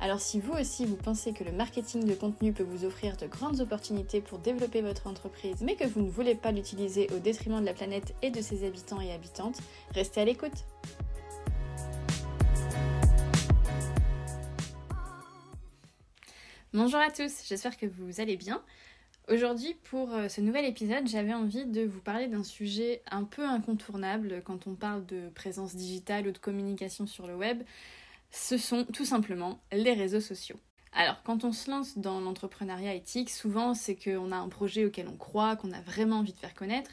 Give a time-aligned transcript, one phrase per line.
[0.00, 3.26] Alors si vous aussi vous pensez que le marketing de contenu peut vous offrir de
[3.26, 7.60] grandes opportunités pour développer votre entreprise, mais que vous ne voulez pas l'utiliser au détriment
[7.60, 9.58] de la planète et de ses habitants et habitantes,
[9.94, 10.52] restez à l'écoute.
[16.72, 18.62] Bonjour à tous, j'espère que vous allez bien.
[19.28, 23.44] Aujourd'hui, pour euh, ce nouvel épisode, j'avais envie de vous parler d'un sujet un peu
[23.44, 27.62] incontournable quand on parle de présence digitale ou de communication sur le web,
[28.30, 30.56] ce sont tout simplement les réseaux sociaux.
[30.92, 35.08] Alors, quand on se lance dans l'entrepreneuriat éthique, souvent c'est qu'on a un projet auquel
[35.08, 36.90] on croit, qu'on a vraiment envie de faire connaître.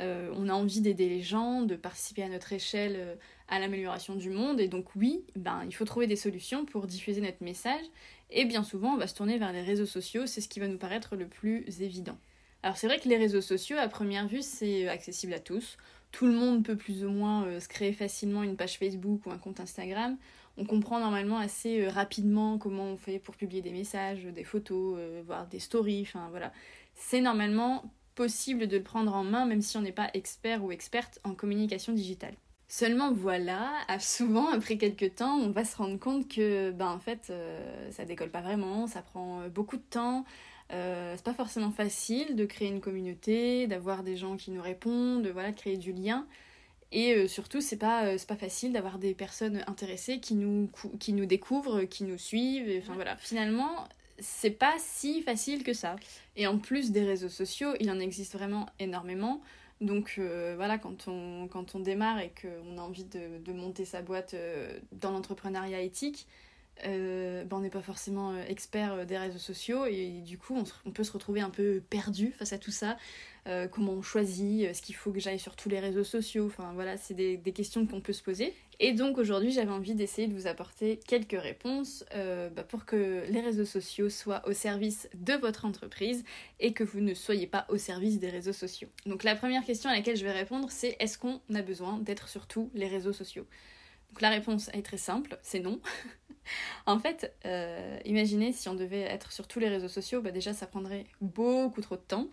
[0.00, 3.14] Euh, on a envie d'aider les gens, de participer à notre échelle euh,
[3.48, 4.60] à l'amélioration du monde.
[4.60, 7.84] Et donc oui, ben, il faut trouver des solutions pour diffuser notre message.
[8.30, 10.68] Et bien souvent, on va se tourner vers les réseaux sociaux, c'est ce qui va
[10.68, 12.18] nous paraître le plus évident.
[12.62, 15.78] Alors c'est vrai que les réseaux sociaux, à première vue, c'est accessible à tous.
[16.12, 19.30] Tout le monde peut plus ou moins euh, se créer facilement une page Facebook ou
[19.30, 20.16] un compte Instagram
[20.58, 24.96] on comprend normalement assez euh, rapidement comment on fait pour publier des messages, des photos,
[24.98, 26.52] euh, voire des stories, enfin voilà.
[26.94, 27.84] C'est normalement
[28.14, 31.34] possible de le prendre en main même si on n'est pas expert ou experte en
[31.34, 32.34] communication digitale.
[32.66, 37.28] Seulement voilà, souvent après quelques temps, on va se rendre compte que ben en fait
[37.30, 40.26] euh, ça décolle pas vraiment, ça prend beaucoup de temps,
[40.68, 45.30] c'est pas forcément facile de créer une communauté, d'avoir des gens qui nous répondent, de
[45.30, 46.26] voilà, créer du lien.
[46.90, 51.12] Et euh, surtout, c'est pas, euh, pas facile d'avoir des personnes intéressées qui nous, qui
[51.12, 52.80] nous découvrent, qui nous suivent.
[52.82, 53.86] Enfin voilà, finalement,
[54.18, 55.96] c'est pas si facile que ça.
[56.36, 59.42] Et en plus des réseaux sociaux, il en existe vraiment énormément.
[59.80, 63.84] Donc euh, voilà, quand on, quand on démarre et qu'on a envie de, de, monter
[63.84, 64.34] sa boîte
[64.92, 66.26] dans l'entrepreneuriat éthique,
[66.84, 71.12] ben on n'est pas forcément expert des réseaux sociaux et du coup on, peut se
[71.12, 72.96] retrouver un peu perdu face à tout ça.
[73.48, 76.72] Euh, comment on choisit, est-ce qu'il faut que j'aille sur tous les réseaux sociaux, enfin
[76.74, 78.52] voilà, c'est des, questions qu'on peut se poser.
[78.78, 83.24] Et donc aujourd'hui j'avais envie d'essayer de vous apporter quelques réponses euh, bah, pour que
[83.28, 86.24] les réseaux sociaux soient au service de votre entreprise
[86.60, 88.88] et que vous ne soyez pas au service des réseaux sociaux.
[89.06, 92.28] Donc la première question à laquelle je vais répondre c'est est-ce qu'on a besoin d'être
[92.28, 93.46] sur tous les réseaux sociaux?
[94.10, 95.80] Donc la réponse est très simple, c'est non.
[96.86, 100.52] en fait, euh, imaginez si on devait être sur tous les réseaux sociaux, bah déjà
[100.54, 102.28] ça prendrait beaucoup trop de temps.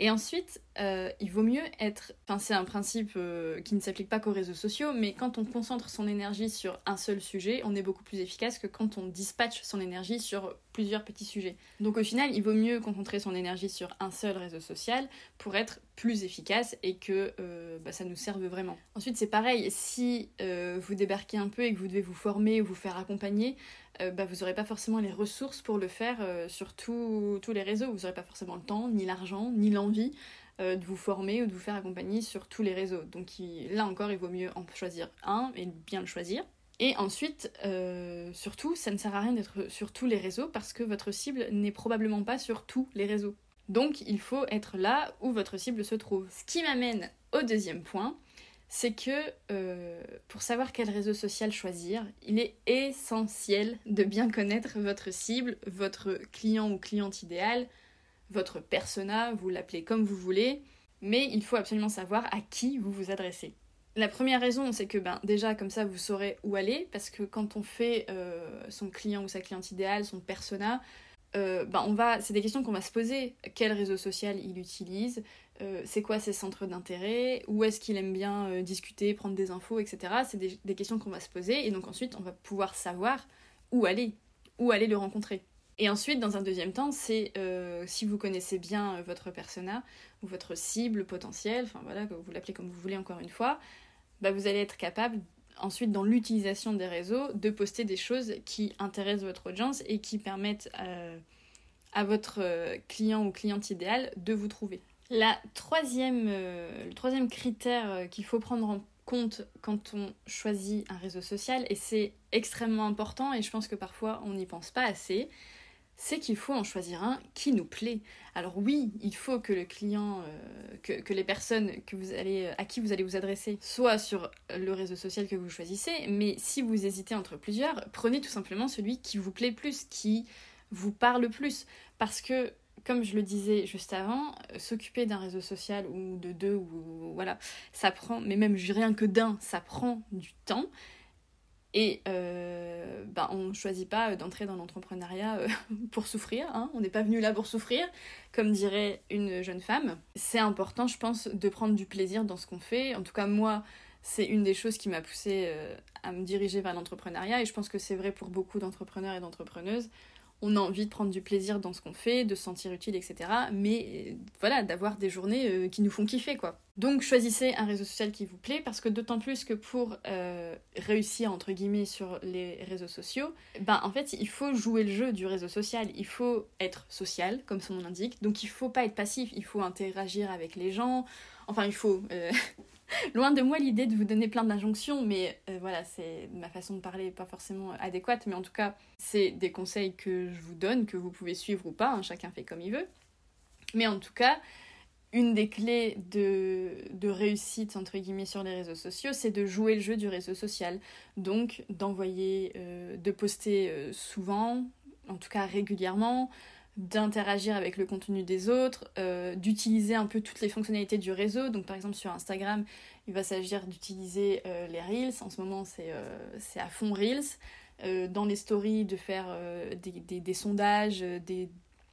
[0.00, 2.12] Et ensuite, euh, il vaut mieux être.
[2.24, 5.44] Enfin, c'est un principe euh, qui ne s'applique pas qu'aux réseaux sociaux, mais quand on
[5.44, 9.06] concentre son énergie sur un seul sujet, on est beaucoup plus efficace que quand on
[9.06, 11.56] dispatche son énergie sur plusieurs petits sujets.
[11.80, 15.56] Donc au final, il vaut mieux concentrer son énergie sur un seul réseau social pour
[15.56, 18.78] être plus efficace et que euh, bah, ça nous serve vraiment.
[18.94, 22.64] Ensuite, c'est pareil, si vous débarquez un peu et que vous devez vous former ou
[22.64, 23.56] vous faire accompagner,
[24.00, 27.62] euh, bah, vous n'aurez pas forcément les ressources pour le faire euh, sur tous les
[27.62, 27.86] réseaux.
[27.86, 30.12] Vous n'aurez pas forcément le temps, ni l'argent, ni l'envie
[30.60, 33.02] euh, de vous former ou de vous faire accompagner sur tous les réseaux.
[33.02, 33.26] Donc
[33.70, 36.44] là encore, il vaut mieux en choisir un et bien le choisir.
[36.80, 37.50] Et ensuite,
[38.32, 41.48] surtout, ça ne sert à rien d'être sur tous les réseaux parce que votre cible
[41.50, 43.34] n'est probablement pas sur tous les réseaux.
[43.68, 46.28] Donc il faut être là où votre cible se trouve.
[46.30, 48.16] Ce qui m'amène au deuxième point,
[48.68, 54.78] c'est que euh, pour savoir quel réseau social choisir, il est essentiel de bien connaître
[54.78, 57.66] votre cible, votre client ou cliente idéal,
[58.30, 60.62] votre persona, vous l'appelez comme vous voulez,
[61.00, 63.54] mais il faut absolument savoir à qui vous vous adressez.
[63.96, 67.22] La première raison, c'est que ben, déjà comme ça vous saurez où aller, parce que
[67.22, 70.82] quand on fait euh, son client ou sa cliente idéale, son persona,
[71.36, 73.34] euh, ben c'est des questions qu'on va se poser.
[73.54, 75.22] Quel réseau social il utilise?
[75.60, 79.50] Euh, C'est quoi ses centres d'intérêt Où est-ce qu'il aime bien euh, discuter, prendre des
[79.50, 80.22] infos, etc.
[80.28, 83.26] C'est des, questions qu'on va se poser et donc ensuite on va pouvoir savoir
[83.72, 84.14] où aller,
[84.58, 85.42] où aller le rencontrer.
[85.80, 87.32] Et ensuite, dans un deuxième temps, c'est
[87.86, 89.84] si vous connaissez bien votre persona
[90.24, 93.60] ou votre cible potentielle, enfin voilà, vous l'appelez comme vous voulez encore une fois,
[94.20, 95.20] bah, vous allez être capable
[95.60, 100.18] ensuite dans l'utilisation des réseaux de poster des choses qui intéressent votre audience et qui
[100.18, 101.18] permettent euh,
[101.92, 104.80] à votre euh, client ou cliente idéal de vous trouver.
[105.10, 110.98] La troisième, euh, le troisième critère qu'il faut prendre en compte quand on choisit un
[110.98, 114.84] réseau social, et c'est extrêmement important et je pense que parfois on n'y pense pas
[114.84, 115.30] assez,
[115.96, 118.00] c'est qu'il faut en choisir un qui nous plaît.
[118.34, 120.22] Alors oui, il faut que le client,
[120.84, 124.30] euh, que, les personnes que vous allez, à qui vous allez vous adresser soient sur
[124.54, 128.68] le réseau social que vous choisissez, mais si vous hésitez entre plusieurs, prenez tout simplement
[128.68, 130.26] celui qui vous plaît plus, qui
[130.70, 131.66] vous parle plus.
[131.98, 132.52] Parce que
[132.88, 137.38] comme je le disais juste avant, s'occuper d'un réseau social ou de deux, ou voilà,
[137.70, 140.64] ça prend, mais même rien que d'un, ça prend du temps.
[141.74, 145.48] Et euh, ben, on ne choisit pas d'entrer dans l'entrepreneuriat euh,
[145.92, 146.70] pour souffrir, hein.
[146.72, 147.86] on n'est pas venu là pour souffrir,
[148.32, 149.98] comme dirait une jeune femme.
[150.14, 152.94] C'est important, je pense, de prendre du plaisir dans ce qu'on fait.
[152.94, 153.64] En tout cas, moi,
[154.00, 157.52] c'est une des choses qui m'a poussée euh, à me diriger vers l'entrepreneuriat, et je
[157.52, 159.90] pense que c'est vrai pour beaucoup d'entrepreneurs et d'entrepreneuses
[160.40, 162.94] on a envie de prendre du plaisir dans ce qu'on fait, de se sentir utile,
[162.94, 163.30] etc.
[163.52, 166.58] Mais euh, voilà, d'avoir des journées euh, qui nous font kiffer, quoi.
[166.76, 170.54] Donc choisissez un réseau social qui vous plaît, parce que d'autant plus que pour euh,
[170.76, 175.12] réussir, entre guillemets, sur les réseaux sociaux, ben en fait, il faut jouer le jeu
[175.12, 175.88] du réseau social.
[175.96, 178.22] Il faut être social, comme son nom l'indique.
[178.22, 181.04] Donc il faut pas être passif, il faut interagir avec les gens.
[181.48, 182.02] Enfin, il faut...
[183.14, 186.74] Loin de moi l'idée de vous donner plein d'injonctions, mais euh, voilà, c'est ma façon
[186.74, 190.54] de parler pas forcément adéquate, mais en tout cas, c'est des conseils que je vous
[190.54, 192.86] donne, que vous pouvez suivre ou pas, hein, chacun fait comme il veut.
[193.74, 194.38] Mais en tout cas,
[195.12, 199.80] une des clés de, réussite, entre guillemets, sur les réseaux sociaux, c'est de jouer le
[199.80, 200.80] jeu du réseau social.
[201.16, 204.64] Donc, d'envoyer, euh, de poster euh, souvent,
[205.08, 206.30] en tout cas régulièrement,
[206.78, 211.48] d'interagir avec le contenu des autres, euh, d'utiliser un peu toutes les fonctionnalités du réseau.
[211.48, 212.64] Donc par exemple sur Instagram,
[213.08, 215.14] il va s'agir d'utiliser euh, les Reels.
[215.20, 218.08] En ce moment, c'est euh, à fond Reels.
[218.10, 219.26] dans les stories, de faire
[219.82, 221.48] des, des, sondages, des,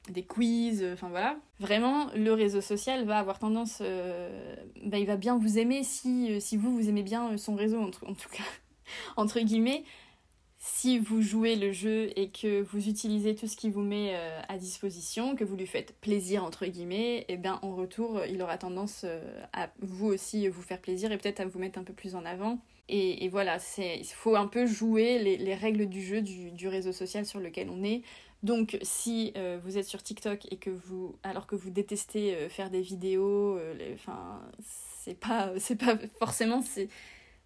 [0.09, 1.37] des quiz, enfin voilà.
[1.59, 3.81] Vraiment, le réseau social va avoir tendance...
[4.83, 7.89] Bah, il va bien vous aimer si, si vous, vous aimez bien son réseau, en
[7.89, 8.43] tout cas,
[9.15, 9.83] entre guillemets
[10.67, 14.41] si vous jouez le jeu et que vous utilisez tout ce qui vous met euh,
[14.49, 18.41] à disposition, que vous lui faites plaisir entre guillemets, et eh bien en retour, il
[18.41, 19.21] aura tendance euh,
[19.53, 22.25] à vous aussi vous faire plaisir et peut-être à vous mettre un peu plus en
[22.25, 22.57] avant.
[22.89, 27.39] Et, voilà, il faut un peu jouer les, règles du jeu du, réseau social sur
[27.39, 28.01] lequel on est.
[28.41, 32.71] Donc si euh, vous êtes sur TikTok et que vous, alors que vous détestez faire
[32.71, 33.59] des vidéos,
[33.93, 34.41] enfin
[35.03, 36.63] c'est pas, c'est pas forcément,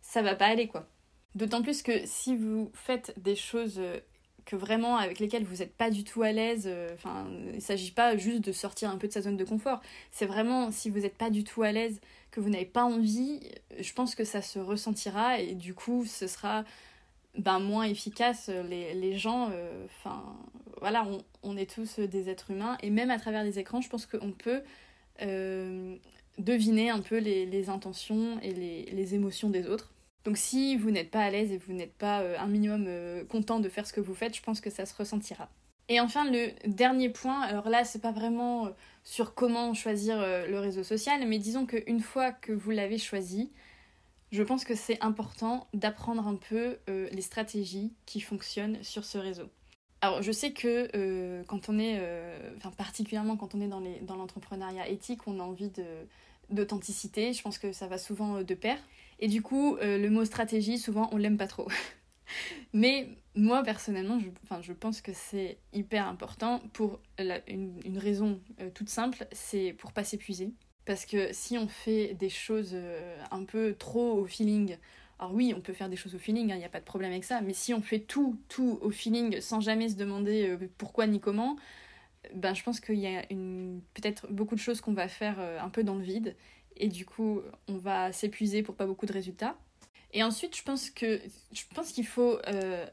[0.01, 0.87] ça va pas aller quoi.
[1.35, 3.99] D'autant plus que si vous faites des choses euh,
[4.45, 7.59] que vraiment avec lesquelles vous n'êtes pas du tout à l'aise, euh, enfin, il ne
[7.59, 9.79] s'agit pas juste de sortir un peu de sa zone de confort.
[10.11, 13.41] C'est vraiment si vous n'êtes pas du tout à l'aise, que vous n'avez pas envie,
[13.79, 16.63] je pense que ça se ressentira et du coup ce sera
[17.35, 18.49] ben, moins efficace.
[18.69, 20.23] Les, gens, euh, enfin,
[20.79, 21.07] voilà,
[21.43, 24.31] on, est tous des êtres humains et même à travers les écrans, je pense qu'on
[24.31, 24.61] peut
[26.37, 29.91] deviner un peu les, intentions et les émotions des autres.
[30.25, 33.23] Donc si vous n'êtes pas à l'aise et vous n'êtes pas euh, un minimum euh,
[33.25, 35.49] content de faire ce que vous faites, je pense que ça se ressentira.
[35.87, 38.69] Et enfin le dernier point, alors là c'est pas vraiment euh,
[39.03, 43.51] sur comment choisir le réseau social, mais disons qu'une fois que vous l'avez choisi,
[44.31, 49.49] je pense que c'est important d'apprendre un peu les stratégies qui fonctionnent sur ce réseau.
[50.01, 51.99] Alors je sais que quand on est,
[52.57, 53.67] enfin particulièrement quand on est
[54.03, 55.71] dans l'entrepreneuriat éthique, on a envie
[56.51, 58.77] d'authenticité, je pense que ça va souvent de pair.
[59.19, 61.67] Et du coup, euh, le mot stratégie, souvent, on l'aime pas trop.
[62.73, 64.29] Mais moi, personnellement, je,
[64.61, 70.03] je pense que c'est hyper important pour une, raison euh, toute simple, c'est pour pas
[70.03, 70.53] s'épuiser.
[70.85, 74.77] Parce que si on fait des choses euh, un peu trop au feeling,
[75.19, 76.85] alors oui, on peut faire des choses au feeling, il hein, n'y a pas de
[76.85, 80.57] problème avec ça, mais si on fait tout, tout au feeling sans jamais se demander
[80.77, 81.57] pourquoi ni comment,
[82.33, 83.21] ben je pense qu'il y a
[83.93, 86.35] peut-être beaucoup de choses qu'on va faire un peu dans le vide
[86.79, 89.55] et du coup on va s'épuiser pour pas beaucoup de résultats.
[90.11, 91.21] Et ensuite je pense que
[91.51, 92.85] je pense qu'il faut euh,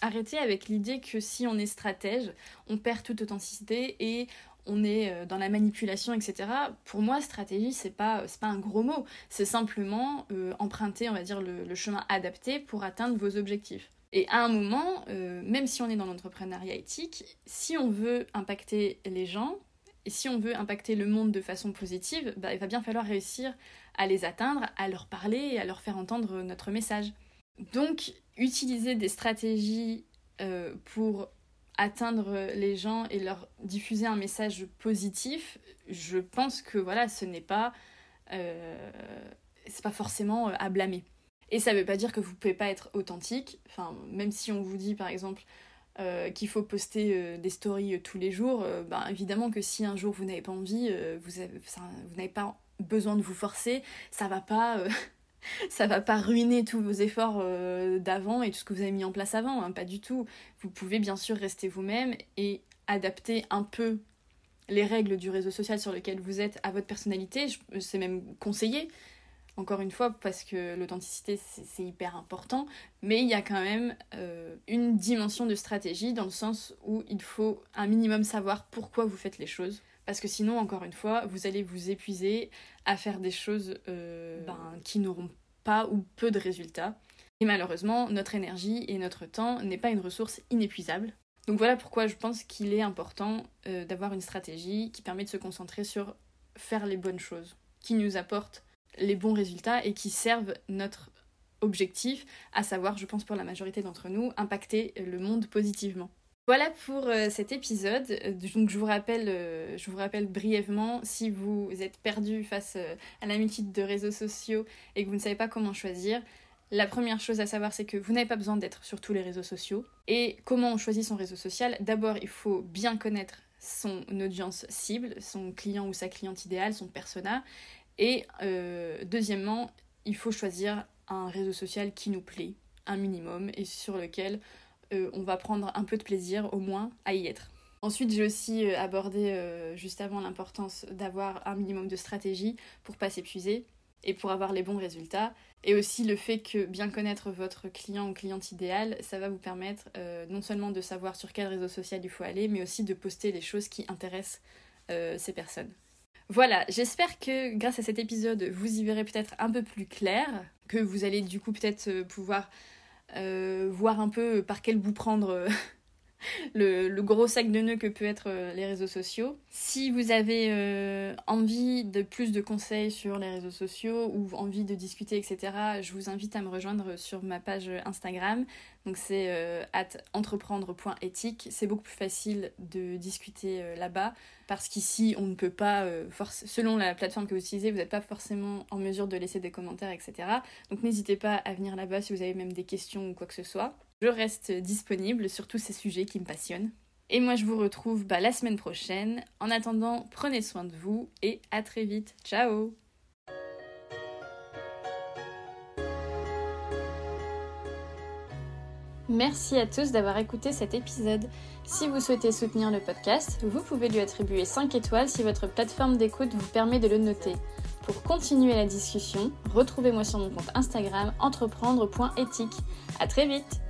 [0.00, 2.32] arrêter avec l'idée que si on est stratège,
[2.68, 4.28] on perd toute authenticité et
[4.66, 6.48] on est euh, dans la manipulation, etc.
[6.84, 9.06] Pour moi, stratégie, c'est pas, pas un gros mot.
[9.30, 13.90] C'est simplement euh, emprunter, on va dire, le, chemin adapté pour atteindre vos objectifs.
[14.12, 19.00] Et à un moment, même si on est dans l'entrepreneuriat éthique, si on veut impacter
[19.04, 19.58] les gens,
[20.08, 23.04] et si on veut impacter le monde de façon positive, bah, il va bien falloir
[23.04, 23.52] réussir
[23.94, 27.12] à les atteindre, à leur parler et à leur faire entendre notre message.
[27.74, 30.06] Donc, utiliser des stratégies
[30.40, 31.28] euh, pour
[31.76, 37.42] atteindre les gens et leur diffuser un message positif, je pense que voilà, ce n'est
[37.42, 37.74] pas,
[38.32, 38.90] euh,
[39.66, 41.04] c'est pas forcément euh, à blâmer.
[41.50, 43.60] Et ça ne veut pas dire que vous ne pouvez pas être authentique.
[43.68, 45.44] Enfin, même si on vous dit par exemple,
[46.00, 49.84] euh, qu'il faut poster euh, des stories euh, tous les jours, ben, évidemment que si
[49.84, 50.90] un jour vous n'avez pas envie,
[51.20, 54.78] vous, vous n'avez pas besoin de vous forcer, ça va pas,
[55.70, 57.44] ça va pas ruiner tous vos efforts
[58.00, 60.26] d'avant et tout ce que vous avez mis en place avant, hein, pas du tout.
[60.60, 63.98] Vous pouvez bien sûr rester vous-même et adapter un peu
[64.68, 67.46] les règles du réseau social sur lequel vous êtes à votre personnalité,
[67.80, 68.88] c'est même conseillé.
[69.58, 72.66] Encore une fois, parce que l'authenticité, c'est hyper important,
[73.02, 77.02] mais il y a quand même euh, une dimension de stratégie dans le sens où
[77.08, 79.82] il faut un minimum savoir pourquoi vous faites les choses.
[80.06, 82.50] Parce que sinon, encore une fois, vous allez vous épuiser
[82.84, 85.28] à faire des choses euh, ben, qui n'auront
[85.64, 86.98] pas ou peu de résultats.
[87.40, 91.12] Et malheureusement, notre énergie et notre temps n'est pas une ressource inépuisable.
[91.46, 95.28] Donc voilà pourquoi je pense qu'il est important euh, d'avoir une stratégie qui permet de
[95.28, 96.14] se concentrer sur
[96.56, 98.64] faire les bonnes choses, qui nous apportent
[99.00, 101.10] les bons résultats et qui servent notre
[101.60, 106.10] objectif, à savoir, je pense pour la majorité d'entre nous, impacter le monde positivement.
[106.46, 108.06] Voilà pour euh, cet épisode.
[108.54, 112.94] Donc je vous rappelle, euh, je vous rappelle brièvement, si vous êtes perdu face euh,
[113.20, 114.64] à la multitude de réseaux sociaux
[114.96, 116.22] et que vous ne savez pas comment choisir,
[116.70, 119.20] la première chose à savoir, c'est que vous n'avez pas besoin d'être sur tous les
[119.20, 119.84] réseaux sociaux.
[120.06, 121.76] Et comment on choisit son réseau social?
[121.80, 126.86] D'abord, il faut bien connaître son audience cible, son client ou sa cliente idéale, son
[126.86, 127.42] persona.
[127.98, 128.26] Et
[129.04, 129.72] deuxièmement,
[130.04, 132.52] il faut choisir un réseau social qui nous plaît,
[132.86, 134.40] un minimum, et sur lequel
[134.92, 137.50] euh, on va prendre un peu de plaisir au moins à y être.
[137.82, 142.96] Ensuite, j'ai aussi euh, abordé euh, juste avant l'importance d'avoir un minimum de stratégie pour
[142.96, 143.66] pas s'épuiser
[144.02, 145.34] et pour avoir les bons résultats.
[145.64, 149.38] Et aussi le fait que bien connaître votre client ou cliente idéal, ça va vous
[149.38, 149.88] permettre
[150.28, 153.32] non seulement de savoir sur quel réseau social il faut aller, mais aussi de poster
[153.32, 154.40] les choses qui intéressent
[154.88, 155.72] ces personnes.
[156.30, 160.26] Voilà, j'espère que grâce à cet épisode, vous y verrez peut-être un peu plus clair,
[160.68, 162.50] que vous allez du coup peut-être pouvoir
[163.16, 165.46] euh, voir un peu par quel bout prendre
[166.56, 169.38] euh, le, gros sac de nœuds que peut être euh, les réseaux sociaux.
[169.50, 174.74] Si vous avez envie de plus de conseils sur les réseaux sociaux ou envie de
[174.74, 178.44] discuter, etc., je vous invite à me rejoindre sur ma page Instagram.
[178.86, 179.30] Donc c'est
[179.72, 181.48] at entreprendre.éthique.
[181.50, 184.14] C'est beaucoup plus facile de discuter là-bas
[184.48, 187.90] parce qu'ici on ne peut pas, euh, selon la plateforme que vous utilisez, vous n'êtes
[187.90, 190.28] pas forcément en mesure de laisser des commentaires, etc.
[190.70, 193.34] Donc n'hésitez pas à venir là-bas si vous avez même des questions ou quoi que
[193.34, 193.76] ce soit.
[194.00, 196.70] Je reste disponible sur tous ces sujets qui me passionnent.
[197.10, 199.24] Et moi je vous retrouve bah, la semaine prochaine.
[199.40, 202.14] En attendant, prenez soin de vous et à très vite.
[202.24, 202.74] Ciao
[209.08, 211.24] Merci à tous d'avoir écouté cet épisode.
[211.64, 215.96] Si vous souhaitez soutenir le podcast, vous pouvez lui attribuer 5 étoiles si votre plateforme
[215.96, 217.32] d'écoute vous permet de le noter.
[217.82, 222.52] Pour continuer la discussion, retrouvez-moi sur mon compte Instagram entreprendre.éthique.
[223.00, 223.62] À très vite